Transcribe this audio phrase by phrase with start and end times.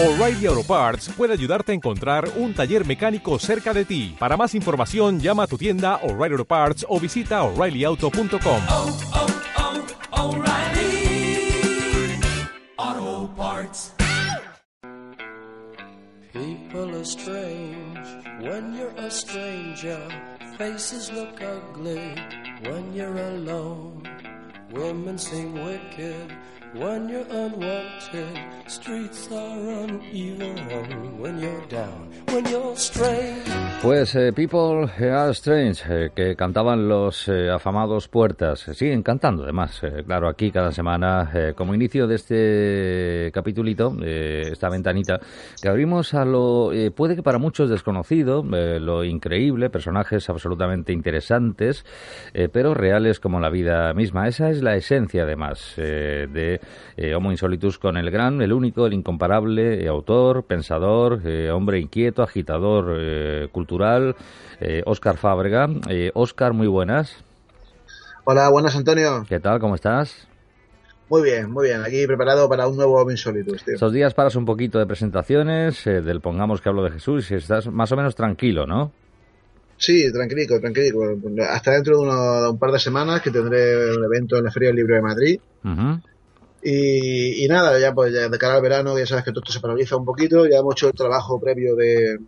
[0.00, 4.14] O'Reilly Auto Parts puede ayudarte a encontrar un taller mecánico cerca de ti.
[4.16, 8.62] Para más información, llama a tu tienda O'Reilly Auto Parts o visita oreillyauto.com.
[8.68, 8.96] oh,
[12.78, 13.92] oh, Parts.
[16.32, 18.06] People are strange
[18.40, 20.00] when you're a stranger.
[20.58, 22.14] Faces look ugly
[22.62, 24.04] when you're alone.
[24.70, 26.36] Women seem wicked
[26.74, 28.38] when you're unwanted.
[28.66, 32.10] Streets are uneven when you're down.
[32.26, 33.48] When you're strange.
[33.82, 39.80] Pues eh, People Are Strange, eh, que cantaban los eh, afamados Puertas, siguen cantando además,
[39.84, 45.20] eh, claro, aquí cada semana, eh, como inicio de este capitulito, eh, esta ventanita,
[45.62, 50.92] que abrimos a lo, eh, puede que para muchos desconocido, eh, lo increíble, personajes absolutamente
[50.92, 51.86] interesantes,
[52.34, 54.26] eh, pero reales como la vida misma.
[54.26, 56.57] Esa es la esencia además eh,
[56.96, 61.50] de eh, Homo Insolitus con el gran, el único, el incomparable eh, autor, pensador, eh,
[61.50, 64.16] hombre inquieto, agitador cultural,
[64.84, 65.68] Óscar Fábrega.
[66.14, 67.24] Óscar, muy buenas.
[68.24, 69.24] Hola, buenas Antonio.
[69.28, 69.58] ¿Qué tal?
[69.60, 70.26] ¿Cómo estás?
[71.08, 71.80] Muy bien, muy bien.
[71.82, 73.74] Aquí preparado para un nuevo Insolitus, tío.
[73.74, 77.36] Estos días paras un poquito de presentaciones, eh, del Pongamos que hablo de Jesús, y
[77.36, 78.92] estás más o menos tranquilo, ¿no?
[79.78, 81.04] Sí, tranquilico, tranquilico.
[81.48, 84.50] Hasta dentro de, uno- de un par de semanas que tendré un evento en la
[84.50, 85.40] Feria del Libro de Madrid.
[85.64, 86.00] Ujú.
[86.62, 89.52] Y, y nada, ya pues ya de cara al verano ya sabes que todo esto
[89.52, 90.46] se paraliza un poquito.
[90.46, 92.18] Ya hemos hecho el trabajo previo de,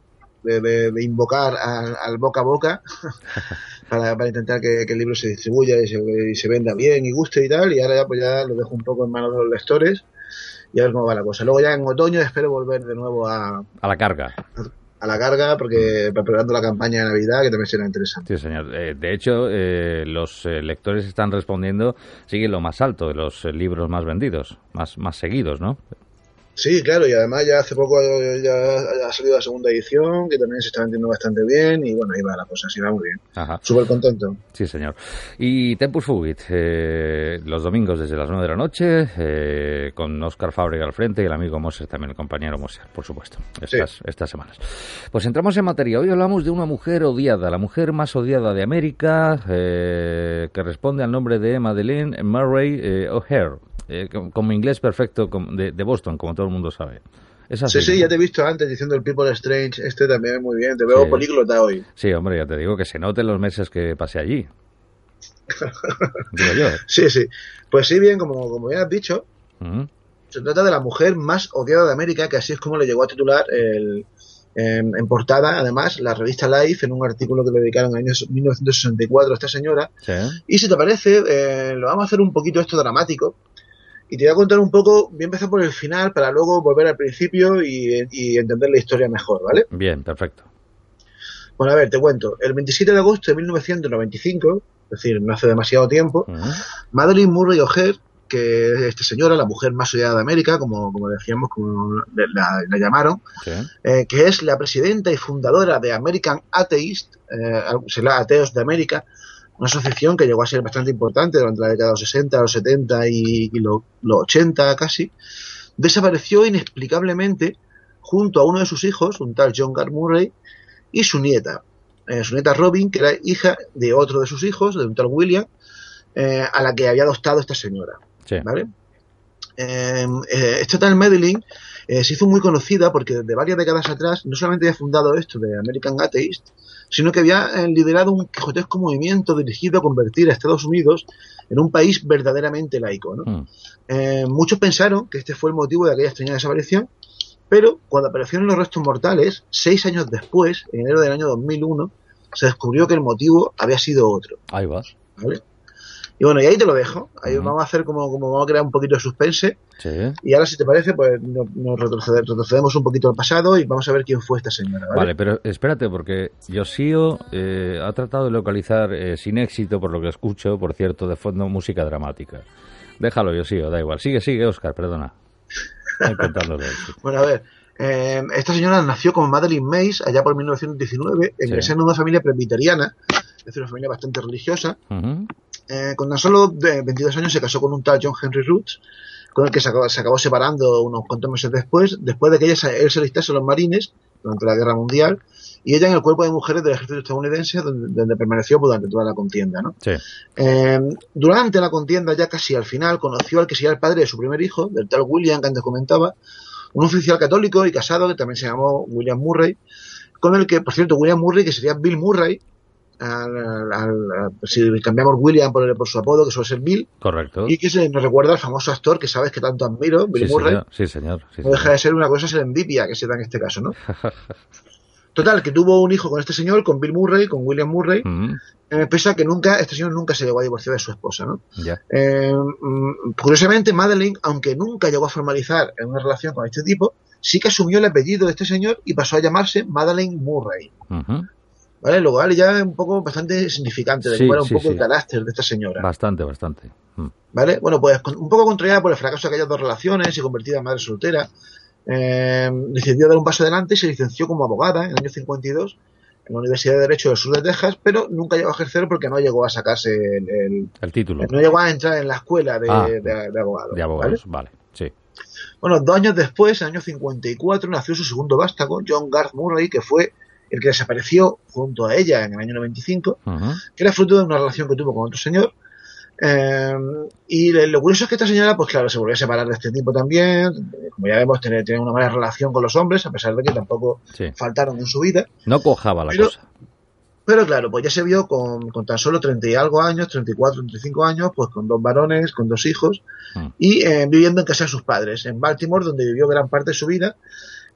[0.43, 2.83] de, de- de invocar al, al boca a boca
[3.89, 5.99] para, para intentar que, que el libro se distribuya y se,
[6.31, 7.73] y se venda bien y guste y tal.
[7.73, 10.05] Y ahora ya pues ya lo dejo un poco en manos de los lectores
[10.73, 11.45] y a ver cómo va la cosa.
[11.45, 14.35] Luego ya en otoño espero volver de nuevo a, A la carga.
[14.37, 14.63] a
[15.07, 18.37] la carga porque preparando la campaña de Navidad que también será interesante.
[18.37, 18.75] Sí, señor.
[18.75, 23.45] Eh, de hecho, eh, los eh, lectores están respondiendo, siguen lo más alto de los
[23.45, 25.79] libros más vendidos, más, más seguidos, ¿no?
[26.61, 27.97] Sí, claro, y además ya hace poco
[28.45, 32.13] ya ha salido la segunda edición, que también se está vendiendo bastante bien, y bueno,
[32.15, 33.19] ahí va la cosa, sí va muy bien.
[33.35, 33.59] Ajá.
[33.63, 34.37] Súper contento.
[34.53, 34.95] Sí, señor.
[35.39, 40.53] Y Tempus Fugit, eh, los domingos desde las 9 de la noche, eh, con Oscar
[40.53, 44.29] Fábrega al frente y el amigo Moser también, el compañero Moser, por supuesto, estas, estas
[44.29, 44.59] semanas.
[45.11, 45.99] Pues entramos en materia.
[45.99, 51.05] Hoy hablamos de una mujer odiada, la mujer más odiada de América, eh, que responde
[51.05, 53.57] al nombre de Madeleine Murray eh, O'Hare,
[53.91, 57.01] eh, como inglés perfecto de, de Boston, como todo el mundo sabe.
[57.49, 57.99] Es así, Sí, sí, ¿no?
[58.03, 61.03] ya te he visto antes diciendo el People Strange, este también muy bien, te veo
[61.05, 61.11] Sí.
[61.11, 61.85] políglota hoy.
[61.95, 64.47] Sí, hombre, ya te digo que se noten los meses que pasé allí.
[66.33, 66.69] Digo yo.
[66.87, 67.27] Sí, sí.
[67.71, 69.25] Pues sí, bien, como, como ya has dicho,
[69.61, 69.89] Ujú.
[70.29, 73.03] se trata de la mujer más odiada de América, que así es como le llegó
[73.03, 74.07] a titular el,
[74.55, 78.13] en, en portada, además, la revista Life, en un artículo que le dedicaron en el
[78.13, 80.13] año 1964 a esta señora, Sí.
[80.47, 83.35] Y si te parece, eh, lo vamos a hacer un poquito esto dramático.
[84.11, 86.61] Y te voy a contar un poco, voy a empezar por el final para luego
[86.63, 89.67] volver al principio y, y entender la historia mejor, ¿vale?
[89.71, 90.43] Bien, perfecto.
[91.57, 92.37] Bueno, a ver, te cuento.
[92.41, 96.51] El 27 de agosto de 1995, es decir, no hace demasiado tiempo, Ujú.
[96.93, 97.99] Madeline Murray O'Hare,
[98.29, 102.63] que es esta señora, la mujer más odiada de América, como, como decíamos, como la,
[102.69, 103.21] la llamaron,
[103.85, 109.05] eh, que es la presidenta y fundadora de American Atheist, eh, será Ateos de América,
[109.61, 112.53] una asociación que llegó a ser bastante importante durante la década de los 60, los
[112.53, 115.13] 70 y, y lo- los 80 casi,
[115.77, 117.57] desapareció inexplicablemente
[118.01, 120.33] junto a uno de sus hijos, un tal John Gar Murray,
[120.93, 121.63] y su nieta,
[122.09, 125.07] eh, su nieta Robin, que era hija de otro de sus hijos, de un tal
[125.07, 125.45] William,
[126.15, 127.93] eh, a la que había adoptado esta señora.
[128.25, 128.37] Sí.
[128.43, 128.67] ¿vale?
[129.61, 131.45] Eh, eh, esta tal Madeline
[131.87, 135.39] eh, se hizo muy conocida porque desde varias décadas atrás no solamente había fundado esto
[135.39, 136.51] de American Atheist,
[136.89, 141.05] sino que había eh, liderado un quijotesco movimiento dirigido a convertir a Estados Unidos
[141.49, 143.17] en un país verdaderamente laico.
[143.17, 143.25] ¿no?
[143.25, 143.47] Mm.
[143.89, 146.89] Eh, muchos pensaron que este fue el motivo de aquella extraña desaparición,
[147.49, 151.91] pero cuando aparecieron los restos mortales, seis años después, en enero del año 2001,
[152.35, 154.39] se descubrió que el motivo había sido otro.
[154.53, 154.83] Ahí va.
[155.17, 155.43] ¿vale?
[156.21, 157.09] Y bueno, y ahí te lo dejo.
[157.23, 159.57] Ahí vamos a hacer como, como vamos a crear un poquito de suspense.
[159.79, 159.89] Sí.
[160.23, 163.65] Y ahora, si te parece, pues nos, nos retrocede- retrocedemos un poquito al pasado y
[163.65, 164.87] vamos a ver quién fue esta señora.
[164.89, 164.97] ¿vale?
[165.01, 170.01] Vale, pero espérate, porque Yoshio eh, ha tratado de localizar eh, sin éxito, por lo
[170.03, 172.43] que escucho, por cierto, de fondo música dramática.
[172.99, 173.99] Déjalo, Yoshio, da igual.
[173.99, 175.15] Sigue, sigue, Oscar, perdona.
[177.03, 177.43] Bueno, a ver.
[177.79, 181.55] eh, esta señora nació como Madeline Mays allá por 1919 en Sí.
[181.55, 182.95] el seno de una familia presbiteriana,
[183.39, 184.77] es decir, una familia bastante religiosa.
[184.91, 185.27] Ujú.
[185.71, 188.81] Eh, con tan solo de 22 años se casó con un tal John Henry Roots,
[189.33, 192.51] con el que se acabó, se acabó separando unos cuantos meses después, después de que
[192.51, 195.21] ella, él se alistase en los marines durante la Guerra Mundial
[195.63, 198.89] y ella en el cuerpo de mujeres del ejército estadounidense, donde, donde permaneció pues, durante
[198.89, 199.63] toda la contienda.
[199.63, 199.77] ¿no?
[199.81, 199.93] Sí.
[200.35, 200.81] Eh,
[201.15, 204.19] durante la contienda, ya casi al final, conoció al que sería el padre de su
[204.19, 206.15] primer hijo, del tal William que antes comentaba,
[206.73, 209.57] un oficial católico y casado que también se llamó William Murray,
[210.19, 212.41] con el que, por cierto, William Murray, que sería Bill Murray,
[213.01, 217.47] al, al- al- si cambiamos William por, por su apodo, que suele ser Bill, Correcto.
[217.49, 220.33] y que se nos recuerda al famoso actor que sabes que tanto admiro, Bill Sí,
[220.33, 220.67] Murray, señor.
[220.71, 221.23] Sí, señor.
[221.35, 221.73] Sí, no deja señor.
[221.73, 223.73] de ser una cosa serendipia que se da en este caso, ¿no?
[225.13, 228.35] Total, que tuvo un hijo con este señor, con Bill Murray, con William Murray, Mm,
[228.71, 231.27] eh, pese a que nunca, este señor nunca se llegó a divorciar de su esposa,
[231.27, 231.41] ¿no?
[231.91, 236.95] Eh, mm, curiosamente, Madeline, aunque nunca llegó a formalizar en una relación con este tipo,
[237.21, 240.71] sí que asumió el apellido de este señor y pasó a llamarse Madeline Murray.
[241.83, 242.01] ¿Vale?
[242.01, 244.69] Lo cual ya es un poco bastante significante de Sí, un sí, poco sí.
[244.69, 245.81] el carácter de esta señora.
[245.81, 246.71] Bastante, bastante.
[246.97, 247.07] Mm.
[247.33, 247.59] ¿Vale?
[247.61, 250.65] Bueno, pues un poco contrariada por el fracaso de aquellas dos relaciones y convertida en
[250.65, 251.29] madre soltera,
[251.87, 255.79] eh, decidió dar un paso adelante y se licenció como abogada en el año 52
[256.27, 259.09] en la Universidad de Derecho del Sur de Texas, pero nunca llegó a ejercer porque
[259.09, 262.59] no llegó a sacarse el, el- El título no llegó a entrar en la escuela
[262.59, 263.75] de, Ah, de- de abogados.
[263.75, 263.83] de ¿vale?
[263.83, 264.23] abogados.
[264.27, 264.51] Vale.
[264.75, 264.93] Sí.
[265.61, 269.69] Bueno, dos años después, en el año 54, nació su segundo vástago, John Garth Murray,
[269.69, 270.13] que fue
[270.51, 273.45] el que desapareció junto a ella en el año 95, Ujú.
[273.77, 275.53] que era fruto de una relación que tuvo con otro señor.
[276.23, 276.75] Eh,
[277.29, 279.71] y lo curioso es que esta señora, pues claro, se volvió a separar de este
[279.71, 280.53] tipo también.
[280.95, 283.53] Como ya vemos, tiene, tiene una mala relación con los hombres, a pesar de que
[283.53, 284.31] tampoco Sí.
[284.37, 285.27] faltaron en su vida.
[285.47, 286.41] No cojaba la Pero- cosa.
[287.25, 290.63] Pero claro, pues ya se vio con, con tan solo 30 y algo años, 34,
[290.63, 293.03] 35 años, pues con dos varones, con dos hijos,
[293.37, 293.47] Mm.
[293.59, 296.75] y eh, viviendo en casa de sus padres, en Baltimore, donde vivió gran parte de
[296.75, 297.15] su vida,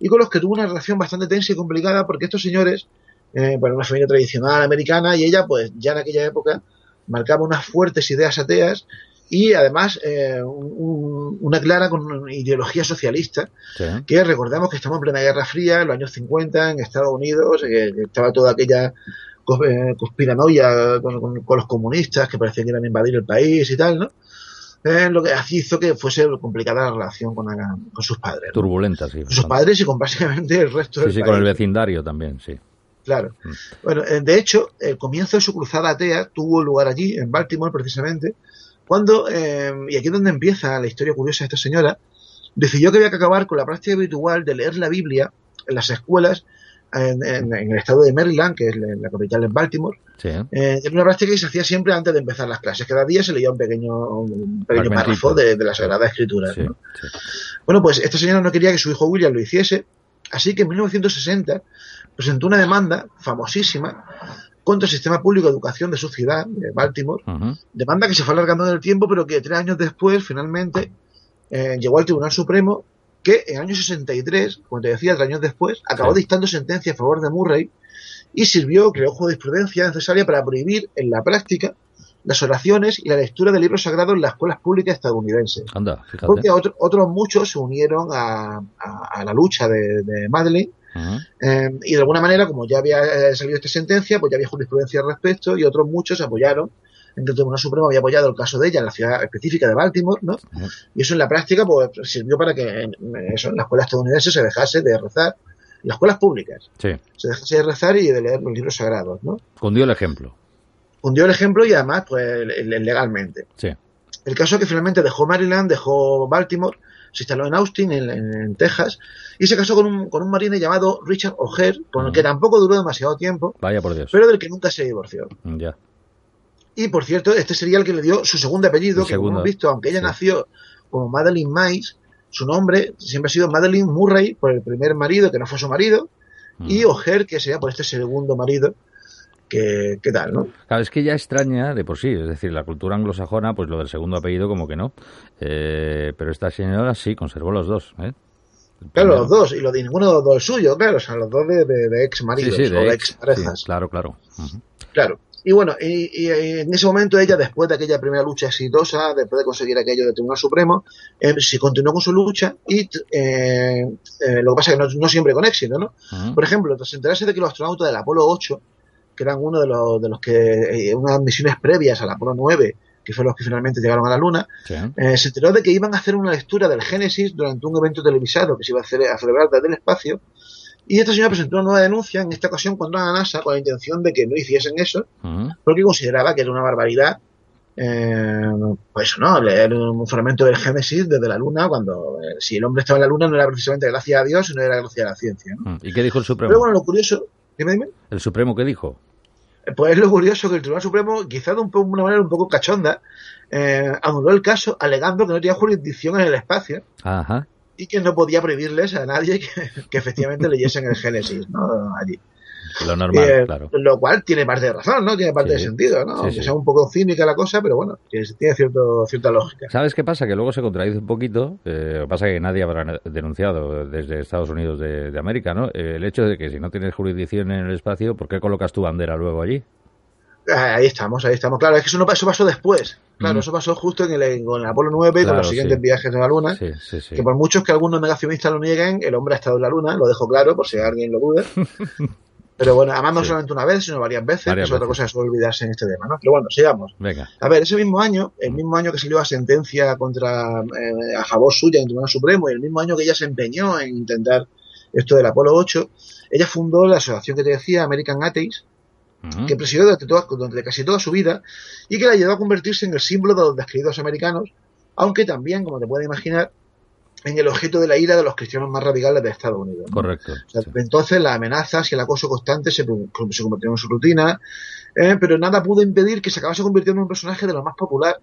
[0.01, 2.87] y con los que tuvo una relación bastante tensa y complicada, porque estos señores,
[3.33, 6.63] eh, bueno, una familia tradicional americana, y ella, pues ya en aquella época,
[7.07, 8.87] marcaba unas fuertes ideas ateas,
[9.31, 13.85] y además eh, un- un- una clara con ideología socialista, Sí.
[14.07, 17.63] que recordamos que estamos en plena Guerra Fría, en los años 50, en Estados Unidos,
[17.65, 18.93] eh, que estaba toda aquella
[19.67, 23.71] eh, conspiranoia con, con- con los comunistas que parecían que iban a invadir el país
[23.71, 24.11] y tal, ¿no?
[24.85, 28.49] Eh, lo que hizo que fuese complicada la relación con, la- con sus padres.
[28.49, 28.53] ¿no?
[28.53, 29.23] Turbulenta, sí.
[29.23, 31.31] Con sus padres y con básicamente el resto Sí, del sí, país.
[31.31, 32.59] con el vecindario también, sí.
[33.03, 33.35] Claro.
[33.45, 33.51] Mm.
[33.83, 37.73] Bueno, eh, de hecho, el comienzo de su cruzada atea tuvo lugar allí, en Baltimore
[37.73, 38.35] precisamente,
[38.87, 41.97] cuando, eh, y aquí es donde empieza la historia curiosa de esta señora,
[42.55, 45.33] decidió que había que acabar con la práctica habitual de leer la Biblia
[45.67, 46.45] en las escuelas
[46.95, 49.99] en, en- en el estado de Maryland, que es la, la capital de Baltimore.
[50.19, 50.29] Sí.
[50.29, 52.87] Eh, era una práctica que se hacía siempre antes de empezar las clases.
[52.87, 56.53] Cada día se leía un pequeño, un pequeño párrafo de, de la Sagrada Escritura.
[56.55, 56.77] Sí, ¿no?
[57.01, 57.07] sí.
[57.67, 59.85] Bueno, pues esta señora no quería que su hijo William lo hiciese,
[60.31, 61.63] así que en 1960
[62.17, 64.05] presentó una demanda famosísima
[64.63, 67.23] contra el sistema público de educación de su ciudad, de Baltimore,
[67.73, 70.91] demanda que se fue alargando en el tiempo, pero que tres años después, finalmente,
[71.51, 72.85] eh, llegó al Tribunal Supremo,
[73.25, 76.21] que en el año 63, como te decía, tres años después, acabó Sí.
[76.21, 77.71] dictando sentencia a favor de Murray
[78.33, 81.75] y sirvió, creó jurisprudencia necesaria para prohibir en la práctica
[82.25, 85.65] las oraciones y la lectura de libros sagrados en las escuelas públicas estadounidenses.
[85.75, 86.03] Anda.
[86.27, 90.71] Porque otro- otros muchos se unieron a, a- a la lucha de, de Madeleine
[91.43, 94.49] eh, y de alguna manera, como ya había eh, salido esta sentencia, pues ya había
[94.49, 96.71] jurisprudencia al respecto y otros muchos apoyaron.
[97.15, 99.75] Que el Tribunal Supremo había apoyado el caso de ella en la ciudad específica de
[99.75, 100.37] Baltimore, ¿no?
[100.95, 102.93] Y eso en la práctica pues sirvió para que en,
[103.35, 105.37] eso, en la escuela estadounidense se dejase de rezar,
[105.83, 106.91] en las escuelas públicas, Sí.
[107.17, 109.37] se dejase de rezar y de leer los libros sagrados, ¿no?
[109.61, 110.35] Cundió el ejemplo.
[111.03, 113.47] Hundió el ejemplo y además, pues le- le- legalmente.
[113.57, 113.69] Sí.
[114.25, 116.79] El caso es que finalmente dejó Maryland, dejó Baltimore,
[117.13, 118.99] se instaló en Austin, en, en- en Texas,
[119.39, 122.59] y se casó con un, con un marine llamado Richard O'Hare, con el que tampoco
[122.59, 124.09] duró demasiado tiempo, Vaya por Dios.
[124.11, 125.29] pero del que nunca se divorció.
[125.45, 125.77] Ya.
[126.77, 129.29] Y por cierto, este sería el que le dio su segundo apellido, El que como
[129.29, 130.05] segundo, hemos visto, aunque ella sí.
[130.07, 130.49] nació
[130.91, 131.95] como Madeline Mice,
[132.31, 135.69] su nombre siempre ha sido Madeline Murray por el primer marido, que no fue su
[135.69, 136.09] marido,
[136.61, 136.89] y Mm.
[136.89, 138.75] O'Hare, que sería por este segundo marido,
[139.49, 140.49] que, que tal, ¿no?
[140.67, 143.79] Claro, es que ya extraña de por sí, es decir, la cultura anglosajona, pues lo
[143.79, 144.93] del segundo apellido como que no.
[145.41, 147.95] Eh, pero esta señora sí conservó los dos.
[148.01, 148.13] ¿eh?
[148.93, 151.31] Claro, los dos, y lo de ninguno de los dos suyo, claro, o sea, los
[151.31, 153.61] dos de, de- de ex maridos sí, o de ex, ex parejas.
[153.61, 154.17] sí, claro, claro.
[154.93, 155.19] Claro.
[155.47, 159.39] Y bueno, y, y- en ese momento ella, después de aquella primera lucha exitosa, después
[159.41, 160.85] de conseguir aquello del Tribunal Supremo,
[161.21, 163.87] eh, sí continuó con su lucha y eh,
[164.27, 165.93] eh, lo que pasa es que no, no siempre con éxito, ¿no?
[166.35, 168.61] Por ejemplo, tras enterarse de que los astronautas del Apolo 8,
[169.15, 172.77] que eran uno de los, de los que, eh, unas misiones previas al Apolo 9,
[173.05, 174.75] que fueron los que finalmente llegaron a la Luna, Sí.
[174.97, 178.03] eh, se enteró de que iban a hacer una lectura del Génesis durante un evento
[178.03, 180.21] televisado que se iba a, hacer- a celebrar desde el espacio.
[180.87, 183.59] Y esta señora presentó una nueva denuncia, en esta ocasión contra la NASA, con la
[183.59, 185.07] intención de que no hiciesen eso,
[185.65, 187.19] porque consideraba que era una barbaridad,
[187.77, 188.43] eh,
[188.93, 189.41] pues ¿no?
[189.41, 193.03] Leer un fragmento del Génesis desde la Luna, cuando eh, si el hombre estaba en
[193.03, 195.79] la Luna no era precisamente gracias a Dios, sino era gracias a la ciencia, ¿no?
[195.83, 196.49] ¿Y qué dijo el Supremo?
[196.51, 197.27] Pero bueno, lo curioso,
[197.59, 197.89] dime, dime.
[198.11, 198.97] ¿El Supremo qué dijo?
[199.77, 202.29] Pues es lo curioso que el Tribunal Supremo, quizá de un poco- una manera un
[202.29, 203.01] poco cachonda,
[203.51, 206.83] eh, anuló el caso alegando que no tenía jurisdicción en el espacio.
[207.03, 207.47] Ajá.
[207.77, 209.49] Y que no podía prohibirles a nadie que,
[209.91, 211.61] que efectivamente leyesen el Génesis, ¿no?
[212.01, 212.19] Allí.
[212.87, 213.69] Lo normal, Eh, claro.
[213.73, 215.17] Lo cual tiene parte de razón, ¿no?
[215.17, 215.57] Tiene parte Sí.
[215.59, 216.29] de sentido, ¿no?
[216.31, 219.67] Sí, sea un poco cínica la cosa, pero bueno, tiene, tiene cierto, cierta lógica.
[219.71, 220.27] ¿Sabes qué pasa?
[220.27, 221.59] Que luego se contradice un poquito.
[221.65, 225.55] eh, lo que pasa es que nadie habrá denunciado desde Estados Unidos de, de América,
[225.55, 225.67] ¿no?
[225.69, 228.73] Eh, el hecho de que si no tienes jurisdicción en el espacio, ¿por qué colocas
[228.73, 229.63] tu bandera luego allí?
[230.49, 231.59] Ah, Ahí estamos, ahí estamos.
[231.59, 232.99] Claro, es que eso, no, eso pasó después.
[233.19, 233.39] Claro, Mm.
[233.41, 235.81] eso pasó justo en el, con el Apolo 9 y con Claro, los siguientes sí.
[235.83, 236.57] viajes a la Luna.
[236.57, 237.15] Sí, sí, sí.
[237.15, 239.97] Que por muchos que algunos negacionistas lo nieguen, el hombre ha estado en la Luna,
[239.97, 241.45] lo dejo claro por si alguien lo duda.
[242.57, 245.03] Pero bueno, además no solamente una vez, sino varias veces, Varias que es otra cosa
[245.03, 246.19] que suele olvidarse en este tema, ¿no?
[246.21, 246.95] Pero bueno, sigamos.
[247.01, 247.29] Venga.
[247.41, 251.25] A ver, ese mismo año, el mismo año que salió la sentencia contra eh, a
[251.25, 253.97] favor suya en el Tribunal Supremo y el mismo año que ella se empeñó en
[253.97, 254.47] intentar
[254.93, 255.91] esto del Apolo 8,
[256.31, 258.65] ella fundó la asociación que te decía, American Atheists,
[259.47, 261.43] Que presidió durante, toda- durante casi toda su vida
[261.89, 264.53] y que la ayudó a convertirse en el símbolo de los descreídos americanos,
[264.97, 266.53] aunque también, como te puedes imaginar,
[267.25, 269.87] en el objeto de la ira de los cristianos más radicales de Estados Unidos.
[269.89, 269.95] ¿no?
[269.95, 270.33] Correcto.
[270.33, 270.71] O sea, sí.
[270.77, 274.39] Entonces las amenazas y el acoso constante se, se convirtieron en su rutina,
[274.95, 277.75] eh, pero nada pudo impedir que se acabase convirtiendo en un personaje de lo más
[277.79, 278.21] popular,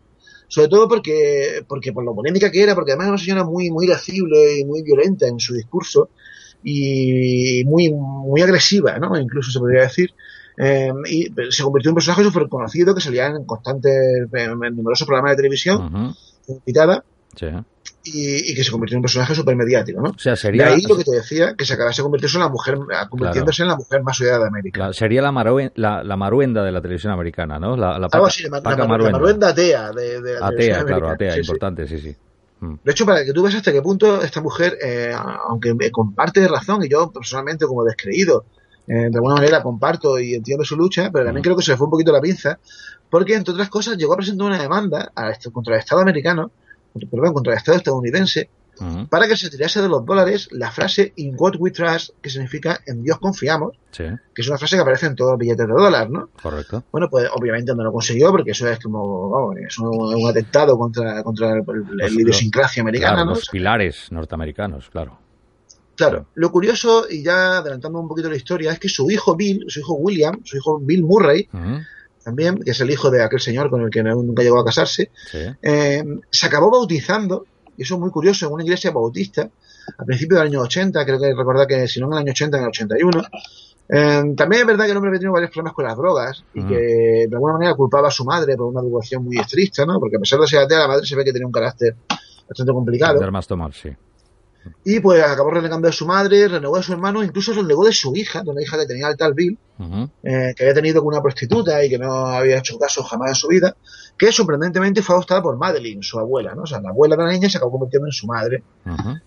[0.48, 3.72] sobre todo porque, porque por lo polémica que era, porque además era una señora muy,
[3.72, 6.10] muy irascible y muy violenta en su discurso
[6.64, 9.18] y muy, muy agresiva, ¿no?
[9.20, 10.12] Incluso se podría decir.
[10.64, 13.94] Eh, y se convirtió en un personaje súper conocido que salía en constantes,
[14.32, 16.14] en, en numerosos programas de televisión,
[16.48, 17.04] invitada,
[17.36, 17.48] Sí.
[18.04, 20.10] y, y que se convirtió en un personaje súper mediático, ¿no?
[20.10, 22.50] O sea, De sería, ahí lo que te decía, que se acabase convirtiéndose en la
[22.50, 22.78] mujer,
[23.10, 24.92] convirtiéndose en la mujer más odiada de América.
[24.94, 27.76] sería la, maruen- la, la maruenda de la televisión americana, ¿no?
[27.78, 29.18] La, la Algo Paca- así, la, la, Paca la Maruenda.
[29.18, 31.14] Maruenda atea de, de la Atea, claro, americana.
[31.14, 32.16] atea, Sí, importante, sí, sí.
[32.60, 32.74] Mm.
[32.84, 35.16] De hecho, para que tú veas hasta qué punto esta mujer, eh,
[35.48, 38.46] aunque me comparte de razón, y yo personalmente como descreído,
[38.88, 41.46] eh, de alguna manera comparto y entiendo su lucha, pero también Mm.
[41.46, 42.60] creo que se le fue un poquito la pinza,
[43.10, 46.52] porque entre otras cosas llegó a presentar una demanda a este- contra el Estado americano,
[47.10, 49.08] perdón, contra el Estado estadounidense, Ujú.
[49.08, 52.80] para que se tirase de los dólares la frase In God We Trust, que significa
[52.88, 55.74] En Dios confiamos, Sí, que es una frase que aparece en todos los billetes de
[55.74, 56.30] dólar, ¿no?
[56.42, 56.84] correcto.
[56.92, 60.78] Bueno, pues obviamente no lo consiguió porque eso es como, vamos, es un, un atentado
[60.78, 63.36] contra, contra la idiosincrasia americana, Claro, ¿no?
[63.36, 65.20] los pilares norteamericanos, claro.
[66.10, 69.66] Claro, lo curioso, y ya adelantando un poquito la historia, es que su hijo Bill,
[69.68, 71.48] su hijo William, su hijo Bill Murray,
[72.24, 75.12] también, que es el hijo de aquel señor con el que nunca llegó a casarse,
[75.32, 75.40] Sí.
[75.62, 77.46] eh, se acabó bautizando,
[77.78, 79.50] y eso es muy curioso, en una iglesia bautista,
[79.98, 82.58] a principios del año 80, creo que recordar que si no en el año 80,
[82.58, 83.24] en el 81.
[83.94, 86.64] Eh, también es verdad que el hombre había tenido varios problemas con las drogas y
[86.64, 90.00] que de alguna manera culpaba a su madre por una educación muy estricta, ¿no?
[90.00, 91.96] Porque a pesar de ser atea, la madre se ve que tenía un carácter
[92.48, 93.32] bastante complicado.
[93.32, 93.90] Más tomar, sí.
[94.84, 98.16] Y pues acabó renegando de su madre, renegó de su hermano, incluso renegó de su
[98.16, 99.58] hija, de una hija que tenía el tal Bill,
[100.24, 103.36] eh, que había tenido con una prostituta y que no había hecho caso jamás en
[103.36, 103.76] su vida,
[104.18, 106.64] que sorprendentemente fue adoptada por Madeline, su abuela, ¿no?
[106.64, 108.64] O sea, la abuela de la niña se acabó convirtiendo en su madre,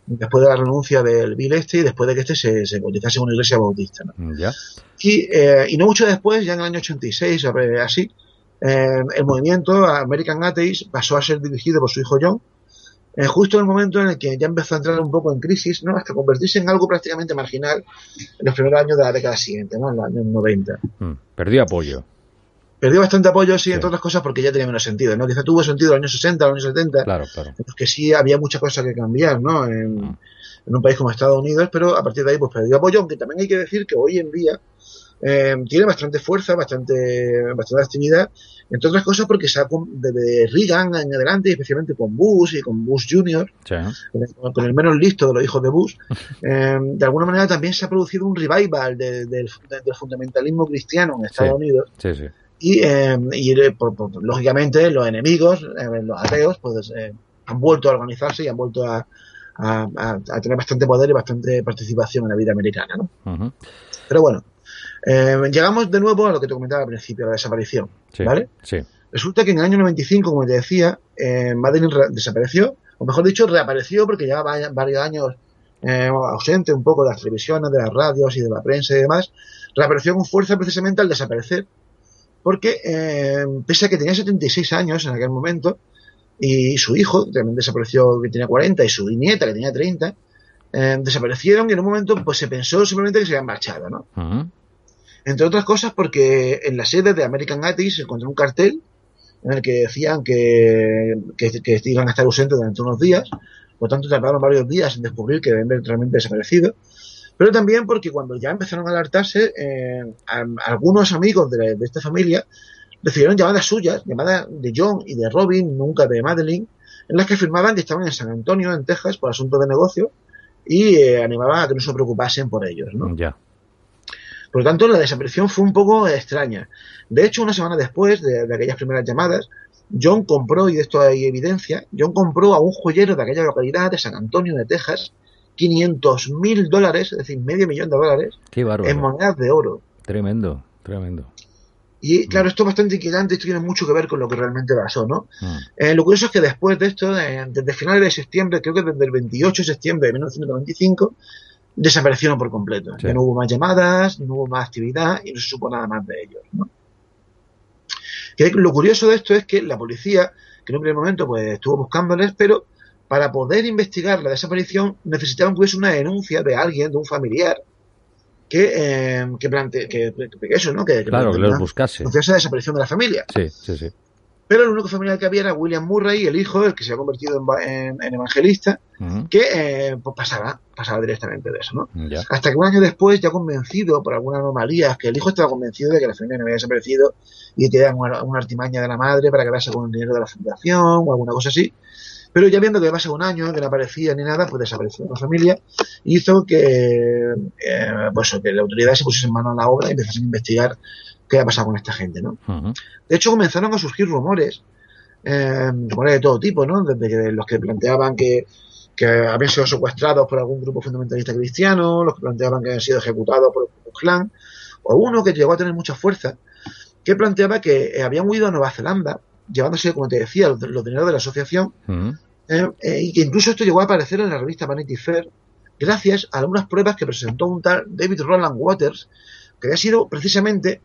[0.06, 3.18] después de la renuncia del Bill este y después de que este se, se bautizase
[3.18, 4.14] en una iglesia bautista, ¿no?
[5.00, 8.10] Y, eh, y no mucho después, ya en el año 86, a ver, así,
[8.60, 12.40] eh, el movimiento American Atheists pasó a ser dirigido por su hijo John,
[13.16, 15.40] eh, justo en el momento en el que ya empezó a entrar un poco en
[15.40, 15.96] crisis, ¿no?
[15.96, 17.84] hasta convertirse en algo prácticamente marginal
[18.38, 19.90] en los primeros años de la década siguiente, ¿no?
[19.90, 20.78] en los años 90.
[20.98, 21.12] Mm.
[21.34, 22.04] Perdió apoyo.
[22.80, 23.72] Perdió bastante apoyo, sí, Sí.
[23.72, 25.26] entre otras cosas, porque ya tenía menos sentido, ¿no?
[25.26, 27.50] Quizá tuvo sentido en los años 60, los años 70, Claro, claro.
[27.50, 29.64] en los que sí había muchas cosas que cambiar, ¿no?
[29.66, 30.16] En, Mm.
[30.66, 33.16] en un país como Estados Unidos, pero a partir de ahí pues perdió apoyo, aunque
[33.16, 34.60] también hay que decir que hoy en día
[35.22, 38.30] eh, tiene bastante fuerza, bastante, bastante actividad,
[38.70, 42.84] entre otras cosas porque se ha, desde Reagan en adelante, especialmente con Bush y con
[42.84, 43.74] Bush Jr., Sí.
[44.52, 45.94] con el, menos listo de los hijos de Bush,
[46.42, 50.66] eh, de alguna manera también se ha producido un revival de- del- de- del fundamentalismo
[50.66, 51.56] cristiano en Estados Sí.
[51.56, 52.08] Unidos Sí,
[52.60, 57.12] y, eh, y por- por- lógicamente los enemigos, los ateos, pues eh,
[57.46, 59.06] han vuelto a organizarse y han vuelto a,
[59.56, 62.94] a- a- a tener bastante poder y bastante participación en la vida americana.
[62.96, 63.52] ¿no?
[64.08, 64.42] Pero bueno,
[65.06, 67.88] eh, llegamos de nuevo a lo que te comentaba al principio, la desaparición.
[68.12, 68.24] Sí.
[68.24, 68.48] ¿Vale?
[68.62, 68.78] Sí.
[69.12, 73.24] Resulta que en el año 95, como te decía, eh, Madeline re- desapareció, o mejor
[73.24, 75.34] dicho, reapareció porque llevaba varios años
[75.82, 79.02] eh, ausente un poco de las televisiones, de las radios y de la prensa y
[79.02, 79.30] demás.
[79.76, 81.66] Reapareció con fuerza precisamente al desaparecer,
[82.42, 85.78] porque eh, pese a que tenía 76 años en aquel momento,
[86.40, 90.14] y su hijo, que también desapareció, que tenía 40, y su nieta, que tenía 30,
[90.72, 94.06] eh, desaparecieron y en un momento pues se pensó simplemente que se habían marchado, ¿no?
[94.16, 94.48] Ujú.
[95.24, 98.80] Entre otras cosas porque en la sede de American Atheists se encontró un cartel
[99.42, 103.28] en el que decían que, que, iban a estar ausentes durante unos días,
[103.78, 106.74] por tanto tardaron varios días en descubrir que habían realmente desaparecido,
[107.36, 110.02] pero también porque cuando ya empezaron a alertarse, eh,
[110.66, 112.46] algunos amigos de, la- de esta familia
[113.02, 116.66] recibieron llamadas suyas, llamadas de John y de Robin, nunca de Madeline,
[117.08, 120.10] en las que afirmaban que estaban en San Antonio, en Texas, por asuntos de negocio
[120.64, 122.88] y eh, animaban a que no se preocupasen por ellos.
[122.94, 123.14] ¿no?
[123.14, 123.36] Ya.
[124.54, 126.68] Por lo tanto, la desaparición fue un poco extraña.
[127.08, 129.48] De hecho, una semana después de, de aquellas primeras llamadas,
[130.00, 133.90] John compró, y de esto hay evidencia, John compró a un joyero de aquella localidad
[133.90, 135.12] de San Antonio de Texas
[135.56, 139.80] 500 mil dólares, es decir, medio millón de dólares, Qué en monedas de oro.
[140.02, 141.32] Tremendo, tremendo.
[142.00, 144.72] Y claro, esto es bastante inquietante, esto tiene mucho que ver con lo que realmente
[144.76, 145.26] pasó, ¿no?
[145.40, 145.56] Mm.
[145.78, 148.82] Eh, lo curioso es que después de esto, eh, desde finales de septiembre, creo que
[148.82, 151.16] desde el 28 de septiembre de 1995,
[151.76, 152.92] desaparecieron por completo.
[152.98, 153.08] Sí.
[153.08, 156.06] Ya no hubo más llamadas, no hubo más actividad y no se supo nada más
[156.06, 156.68] de ellos, ¿no?
[158.36, 160.32] Que lo curioso de esto es que la policía,
[160.64, 162.66] que en un primer momento pues estuvo buscándoles, pero
[163.06, 167.62] para poder investigar la desaparición necesitaban que hubiese una denuncia de alguien, de un familiar,
[168.48, 170.12] que, eh, que plante, que,
[170.50, 170.84] eso, ¿no?
[170.84, 172.04] Que, Claro, que los buscase.
[172.04, 173.24] la desaparición de la familia.
[173.32, 173.90] Sí, sí, sí.
[174.46, 176.98] Pero el único familiar que había era William Murray, el hijo, el que se había
[176.98, 178.78] convertido en, en- en evangelista,
[179.28, 181.88] que eh, pues pasaba, pasaba directamente de eso, ¿no?
[182.30, 185.90] Hasta que un año después, ya convencido por alguna anomalía, que el hijo estaba convencido
[185.92, 187.14] de que la familia no había desaparecido
[187.56, 190.20] y que era una, una artimaña de la madre para quedarse con el dinero de
[190.20, 191.72] la fundación o alguna cosa así.
[192.32, 195.14] Pero ya viendo que pasaba un año, que no aparecía ni nada, pues desapareció la
[195.16, 195.56] familia
[196.04, 199.92] hizo que, eh, pues, que la autoridad se pusiese en mano a la obra y
[199.92, 200.76] empezase a investigar
[201.28, 202.38] qué había pasado con esta gente, ¿no?
[203.08, 204.62] De hecho, comenzaron a surgir rumores,
[205.24, 206.82] eh, rumores de todo tipo, ¿no?
[206.84, 208.46] Desde los que planteaban que,
[208.96, 212.98] que habían sido secuestrados por algún grupo fundamentalista cristiano, los que planteaban que habían sido
[212.98, 214.32] ejecutados por un clan,
[214.82, 216.36] o uno que llegó a tener mucha fuerza,
[217.04, 220.84] que planteaba que eh, habían huido a Nueva Zelanda, llevándose, como te decía, los, los
[220.84, 221.72] dineros de la asociación,
[222.48, 225.28] eh, eh, y que incluso esto llegó a aparecer en la revista Vanity Fair,
[225.78, 229.08] gracias a algunas pruebas que presentó un tal David Roland Waters,
[229.60, 230.80] que había sido precisamente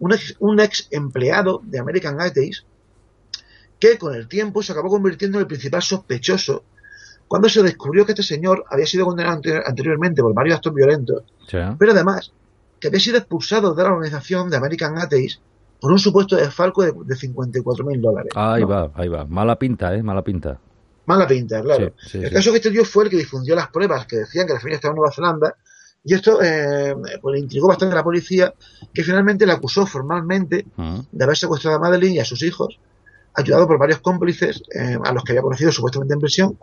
[0.00, 2.64] un ex, un ex empleado de American Atheists,
[3.78, 6.64] que con el tiempo se acabó convirtiendo en el principal sospechoso
[7.28, 11.22] cuando se descubrió que este señor había sido condenado ante- anteriormente por varios actos violentos,
[11.48, 11.58] Sí.
[11.78, 12.32] pero además
[12.80, 15.40] que había sido expulsado de la organización de American Atheists
[15.80, 18.32] por un supuesto desfalco de, de 54 mil dólares.
[18.34, 18.68] Ahí ¿no?
[18.68, 19.24] va, ahí va.
[19.26, 20.02] Mala pinta, ¿eh?
[20.02, 20.58] Mala pinta.
[21.06, 21.92] Mala pinta, claro.
[21.98, 24.46] Sí, sí, el caso que este tío fue el que difundió las pruebas que decían
[24.46, 25.56] que la familia estaba en Nueva Zelanda
[26.04, 28.52] y esto eh, pues, le intrigó bastante a la policía
[28.92, 31.06] que finalmente le acusó formalmente Ujú.
[31.10, 32.78] de haber secuestrado a Madeline y a sus hijos,
[33.34, 36.58] ayudado por varios cómplices eh, a los que había conocido supuestamente en prisión,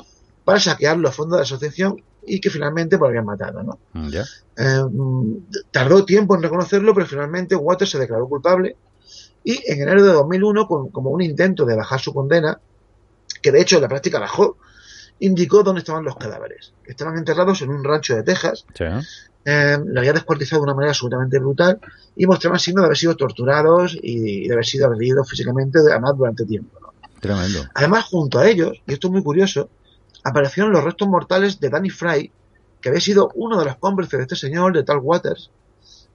[0.46, 3.64] para saquear los fondos de la asociación y que finalmente pues, habían matado.
[3.64, 3.80] ¿no?
[3.94, 4.10] Mm.
[4.58, 5.36] Eh, mm,
[5.72, 8.76] tardó tiempo en reconocerlo, pero finalmente Waters se declaró culpable
[9.44, 12.60] y en enero de 2001, con- como un intento de bajar su condena,
[13.42, 14.58] que de hecho en la práctica bajó,
[15.20, 16.74] indicó dónde estaban los cadáveres.
[16.86, 18.86] Estaban enterrados en un rancho de Texas, Sí.
[19.46, 21.80] Eh, lo había descuartizado de una manera absolutamente brutal
[22.16, 26.46] y mostraban signos de haber sido torturados y de haber sido agredidos físicamente, además durante
[26.46, 26.80] tiempo.
[26.82, 26.92] ¿no?
[27.20, 27.66] Tremendo.
[27.74, 29.70] Además, junto a ellos, y esto es muy curioso,
[30.24, 32.32] aparecieron los restos mortales de Danny Fry,
[32.80, 35.52] que había sido uno de los cómplices de este señor, de Tal Waters,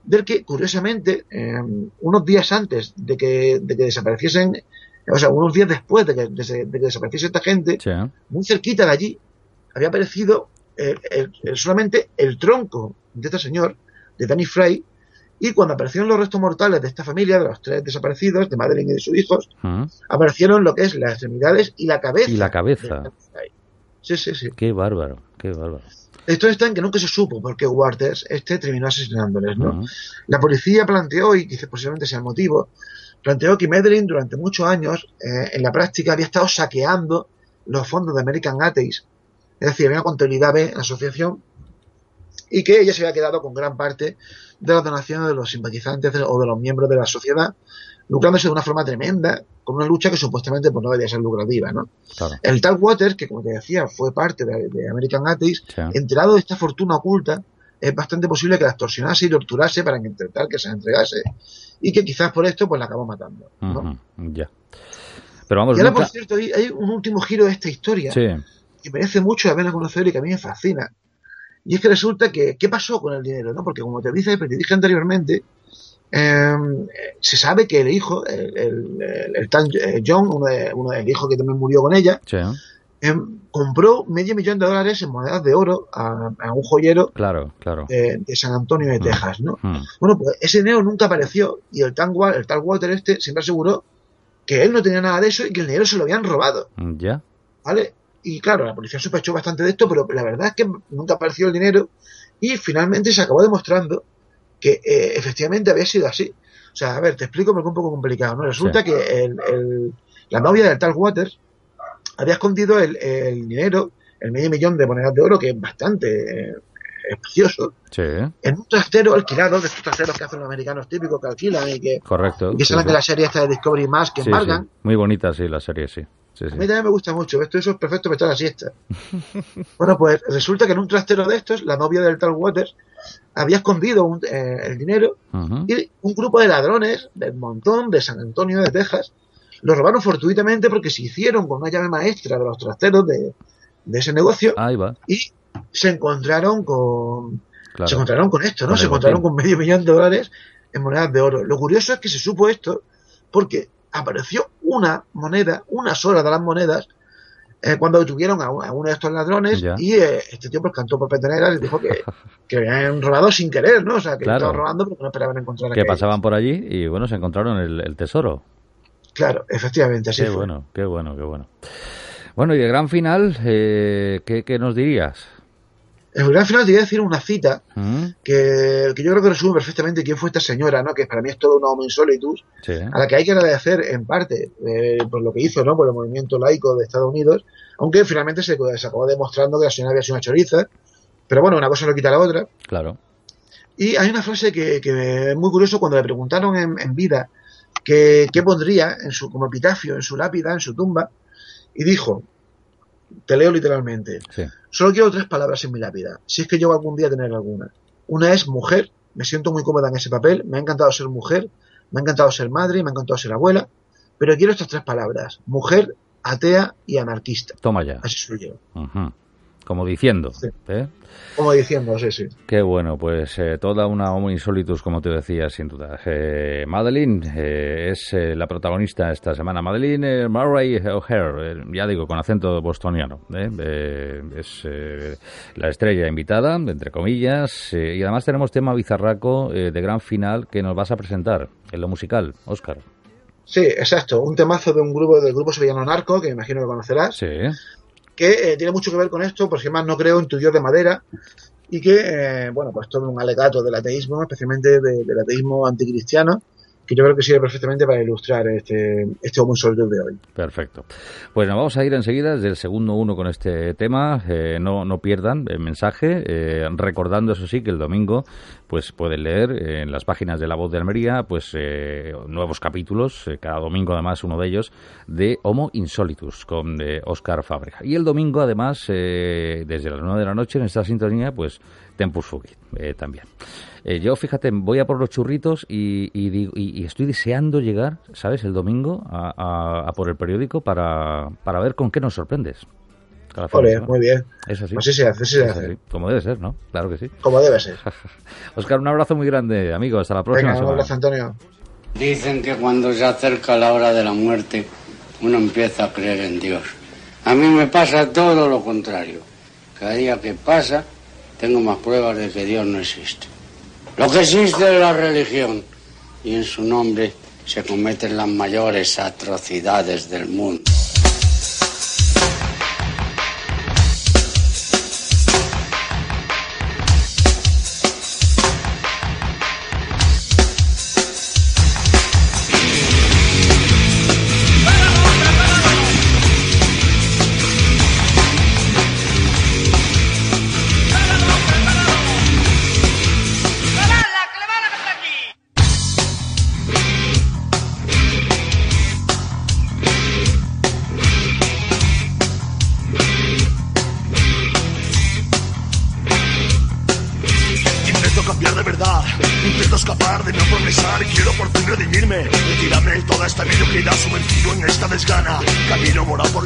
[0.04, 1.54] del que, curiosamente, eh,
[2.00, 4.52] unos días antes de que, de que desapareciesen,
[5.12, 7.90] o sea, unos días después de que, de que desapareciese esta gente, Sí.
[8.28, 9.18] muy cerquita de allí,
[9.74, 13.76] había aparecido el- el- solamente el tronco de este señor,
[14.18, 14.84] de Danny Fry,
[15.38, 18.90] y cuando aparecieron los restos mortales de esta familia, de los tres desaparecidos, de Madeline
[18.90, 19.88] y de sus hijos, Ujú.
[20.08, 22.30] aparecieron lo que es las extremidades y la cabeza.
[22.30, 23.02] Y la cabeza.
[24.00, 24.48] Sí, sí, sí.
[24.54, 25.82] Qué bárbaro, qué bárbaro.
[26.26, 29.84] Esto está en que nunca se supo por qué Waters este terminó asesinándoles, ¿no?
[30.26, 32.70] La policía planteó, y quizás posiblemente sea el motivo,
[33.22, 37.28] planteó que Madeline durante muchos años, eh, en la práctica, había estado saqueando
[37.66, 39.06] los fondos de American Atheists,
[39.60, 41.42] es decir, había una contabilidad B en la asociación,
[42.50, 44.16] y que ella se había quedado con gran parte
[44.60, 47.54] de las donaciones de los simpatizantes o de los miembros de la sociedad,
[48.08, 51.72] lucrándose de una forma tremenda con una lucha que supuestamente pues, no debería ser lucrativa,
[51.72, 51.88] ¿no?
[52.16, 52.34] Claro.
[52.42, 55.82] El tal Waters, que como te decía, fue parte de, de American Atheists, Sí.
[55.94, 57.42] enterado de esta fortuna oculta,
[57.80, 61.16] es bastante posible que la extorsionase y torturase para intentar que se la entregase.
[61.80, 63.50] Y que quizás por esto pues la acabó matando.
[63.60, 63.98] ¿no?
[64.32, 64.48] Ya.
[65.48, 68.12] Pero vamos, Y ahora, nunca- por cierto, hay, hay un último giro de esta historia
[68.12, 68.26] Sí.
[68.86, 70.90] Que merece mucho la pena conocer y que a mí me fascina.
[71.64, 73.52] Y es que resulta que, ¿qué pasó con el dinero?
[73.52, 73.64] ¿no?
[73.64, 75.42] Porque como te dije, te dije anteriormente,
[76.12, 76.56] eh,
[77.20, 80.90] se sabe que el hijo, el, el, el- el tal eh, John, uno de, uno
[80.90, 82.36] del hijo que también murió con ella, Sí.
[83.00, 83.14] eh,
[83.50, 87.86] compró medio millón de dólares en monedas de oro a, a un joyero Claro, claro.
[87.88, 89.58] de, de San Antonio de Texas, ¿no?
[89.62, 89.78] Mm.
[90.00, 93.82] Bueno, pues ese dinero nunca apareció y el Wa- el tal Walter este siempre aseguró
[94.46, 96.68] que él no tenía nada de eso y que el dinero se lo habían robado,
[96.98, 97.20] Ya.
[97.64, 97.94] ¿vale?
[98.28, 101.46] Y claro, la policía sospechó bastante de esto, pero la verdad es que nunca apareció
[101.46, 101.90] el dinero
[102.40, 104.02] y finalmente se acabó demostrando
[104.58, 106.34] que eh, efectivamente había sido así.
[106.72, 108.42] O sea, a ver, te explico porque es un poco complicado, ¿no?
[108.42, 108.86] Resulta Sí.
[108.86, 109.92] que el- el-
[110.30, 111.38] la novia del tal Waters
[112.16, 116.48] había escondido el, el dinero, el medio millón de monedas de oro, que es bastante
[116.50, 116.54] eh,
[117.08, 121.20] es precioso, Sí, en un trastero alquilado, de estos trasteros que hacen los americanos típicos
[121.20, 122.50] que alquilan y que, correcto.
[122.52, 124.68] y que sí, salen de la serie esta de Discovery más que embargan.
[124.82, 126.04] Muy bonita, sí, la serie, sí.
[126.38, 128.72] Sí, A mí también me gusta mucho, esto eso es perfecto para echar la siesta.
[129.78, 132.76] bueno, pues resulta que en un trastero de estos, la novia del tal Waters
[133.34, 135.16] había escondido un- eh, el dinero
[135.66, 139.12] y un grupo de ladrones del montón de San Antonio de Texas
[139.62, 143.32] lo robaron fortuitamente porque se hicieron con una llave maestra de los trasteros de,
[143.86, 145.18] de ese negocio Ahí va, y
[145.72, 147.40] se encontraron con
[147.74, 147.88] claro.
[147.88, 148.70] se encontraron con esto, ¿no?
[148.72, 149.36] Con se encontraron botín.
[149.36, 150.30] con medio millón de dólares
[150.72, 151.44] en monedas de oro.
[151.44, 152.82] Lo curioso es que se supo esto
[153.30, 153.68] porque
[153.98, 156.88] apareció una moneda, una sola de las monedas,
[157.62, 159.74] eh, cuando detuvieron a, un- a uno de estos ladrones Ya.
[159.78, 162.02] y eh, este tío pues cantó por peteneras y dijo que,
[162.48, 163.96] que habían robado sin querer, ¿no?
[163.96, 164.36] O sea, que Claro.
[164.38, 167.80] estaban robando porque no esperaban encontrar Que pasaban por allí y, bueno, se encontraron el,
[167.80, 168.42] el tesoro.
[169.14, 170.36] Claro, efectivamente, así Qué fue.
[170.36, 171.46] bueno, qué bueno, qué bueno.
[172.36, 175.26] Bueno, y de gran final, eh, ¿qué, qué nos dirías?
[176.18, 178.06] En el gran final te voy a decir una cita ¿Mm?
[178.24, 180.94] que, que yo creo que resume perfectamente quién fue esta señora, ¿no?
[180.94, 183.84] Que para mí es todo una homo insolitus, Sí, a la que hay que agradecer
[183.84, 185.76] en parte eh, por lo que hizo, ¿no?
[185.76, 187.44] Por el movimiento laico de Estados Unidos,
[187.78, 190.66] aunque finalmente se, se acabó demostrando que la señora había sido una choriza,
[191.28, 192.48] pero bueno, una cosa no quita la otra.
[192.66, 192.96] claro.
[193.76, 197.28] Y hay una frase que, que es muy curioso cuando le preguntaron en, en vida
[197.84, 201.10] que, qué pondría en su, como epitafio, en su lápida, en su tumba,
[201.74, 202.22] y dijo,
[203.24, 204.44] te leo literalmente, Sí.
[204.70, 207.32] Solo quiero tres palabras en mi lápida, si es que llego algún día a tener
[207.32, 207.72] alguna.
[208.08, 211.48] Una es mujer, me siento muy cómoda en ese papel, me ha encantado ser mujer,
[211.90, 213.68] me ha encantado ser madre, me ha encantado ser abuela,
[214.18, 217.54] pero quiero estas tres palabras, mujer, atea y anarquista.
[217.60, 218.00] Toma ya.
[218.02, 218.54] Así soy yo.
[218.74, 219.12] Ujú.
[219.66, 220.30] Como diciendo.
[220.30, 220.46] Sí.
[220.68, 220.86] ¿eh?
[221.34, 222.26] Como diciendo, sí, sí.
[222.46, 225.98] Qué bueno, pues eh, toda una homo insolitus, como te decía, sin duda.
[226.06, 229.60] Eh, Madeline eh, es eh, la protagonista esta semana.
[229.62, 233.20] Madeline Murray O'Hare, ya digo, con acento bostoniano.
[233.34, 233.50] ¿eh?
[233.58, 235.16] Eh, es eh,
[235.56, 237.74] la estrella invitada, entre comillas.
[237.74, 241.80] eh, y además tenemos tema bizarraco de gran final que nos vas a presentar en
[241.80, 242.78] lo musical, Oscar.
[243.44, 244.22] Sí, exacto.
[244.22, 247.26] Un temazo de un grupo del grupo sevillano Narco, que me imagino que conocerás, Sí,
[248.16, 250.52] que eh, tiene mucho que ver con esto, porque además no creo en tu dios
[250.52, 251.02] de madera,
[251.68, 251.96] y que,
[252.46, 256.40] eh, bueno, pues todo un alegato del ateísmo, especialmente de- del ateísmo anticristiano,
[256.86, 260.18] que yo creo que sirve perfectamente para ilustrar este, este Homo Insolitus de hoy.
[260.34, 260.84] Perfecto.
[261.32, 264.22] Pues nos vamos a ir enseguida desde el segundo uno con este tema.
[264.28, 268.24] Eh, no, no pierdan el mensaje, eh, recordando eso sí que el domingo
[268.66, 272.60] pues pueden leer eh, en las páginas de La Voz de Almería pues eh, nuevos
[272.60, 274.72] capítulos, eh, cada domingo además uno de ellos,
[275.06, 277.78] de Homo Insolitus con Oscar Fábrega.
[277.82, 281.60] Y el domingo además, desde las 9 de la noche en esta sintonía, pues
[281.96, 283.24] Tempus Fugit eh, también.
[283.84, 287.60] Eh, yo, fíjate, voy a por los churritos y, y digo- y- y estoy deseando
[287.60, 292.00] llegar, ¿sabes?, el domingo a, a- a por el periódico para, para ver con qué
[292.00, 292.66] nos sorprendes.
[293.86, 294.24] Muy bien.
[294.48, 294.74] Es así.
[294.78, 295.66] Así se hace, así se hace.
[295.66, 296.54] así, Como debe ser, ¿no?
[296.72, 297.10] Claro que sí.
[297.20, 297.76] Como debe ser.
[298.54, 299.98] Oscar, un abrazo muy grande, amigo.
[299.98, 301.34] Hasta la próxima Venga, un abrazo, Antonio.
[301.94, 304.66] Dicen que cuando se acerca la hora de la muerte,
[305.22, 306.62] uno empieza a creer en Dios.
[307.26, 309.20] A mí me pasa todo lo contrario.
[309.78, 310.84] Cada día que pasa,
[311.38, 313.26] tengo más pruebas de que Dios no existe.
[313.96, 315.62] Lo que existe es la religión,
[316.24, 317.12] y en su nombre
[317.44, 320.62] se cometen las mayores atrocidades del mundo.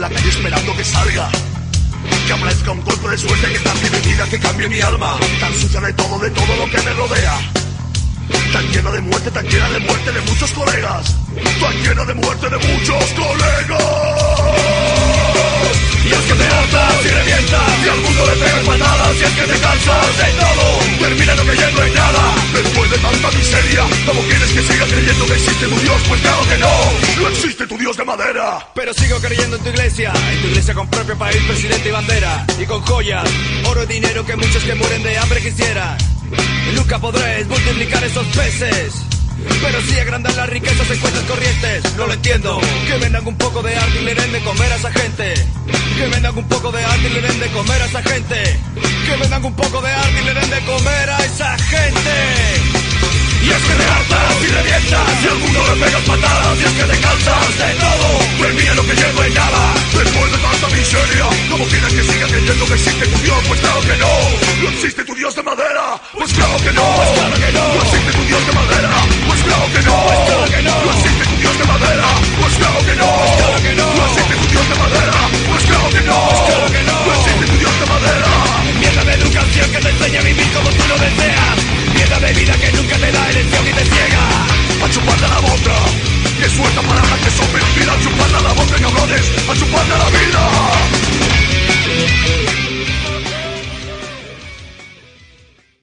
[0.00, 1.28] La calle esperando que salga.
[2.26, 5.18] Que aparezca un golpe de suerte que cambie mi vida, que cambie mi alma.
[5.38, 7.38] Tan sucia de todo, de todo lo que me rodea.
[8.52, 11.16] Tan llena de muerte, tan llena de muerte de muchos colegas.
[11.60, 14.79] Tan llena de muerte de muchos colegas.
[16.10, 19.58] Y que te y revientas Y al mundo le pegas patadas Y es que te
[19.60, 20.66] cansas de todo
[20.98, 25.34] Termina no creyendo en nada Después de tanta miseria ¿Cómo quieres que siga creyendo que
[25.34, 26.02] existe tu Dios?
[26.08, 29.68] Pues claro que no No existe tu Dios de madera Pero sigo creyendo en tu
[29.68, 33.28] iglesia, en tu iglesia con propio país, presidente y bandera, y con joyas,
[33.68, 35.96] oro y dinero que muchos que mueren de hambre quisieran.
[36.70, 39.04] Y nunca podréis multiplicar esos peces,
[39.62, 42.60] Pero si agrandan las riquezas en cuentas corrientes, no lo entiendo.
[42.86, 45.34] Que vendan un poco de arte y le den de comer a esa gente.
[45.96, 48.58] Que vendan un poco de arte y le den de comer a esa gente.
[49.06, 52.90] Que vendan un poco de arte y le den de comer a esa gente.
[53.42, 56.72] Y es que te hartas y revientas Y al mundo le pegas patadas Y es
[56.72, 60.68] que te cansas de todo Pues mira lo que llevo en nada Después de tanta
[60.76, 63.38] miseria ¿Cómo quieres que siga creyendo que existe tu Dios?
[63.48, 64.12] Pues claro que no
[64.62, 66.84] No existe tu Dios de madera Pues claro que no
[69.70, 70.84] que no, es claro que no.
[70.84, 72.06] No existe un dios de madera,
[72.40, 73.86] pues claro que no, es claro que no.
[73.94, 75.12] No existe un dios de madera,
[75.48, 76.96] pues claro que no, es claro que no.
[77.06, 78.30] No existe un dios de madera.
[78.80, 81.56] Mierda de educación que te enseña a vivir como tú lo deseas.
[81.94, 84.24] Mierda de vida que nunca te da elección y te ciega.
[84.84, 85.76] A chuparla la boca,
[86.40, 87.90] que suelta para la que sobrevivir.
[87.90, 90.79] A chuparla la boca, cabrones, a chuparla la vida.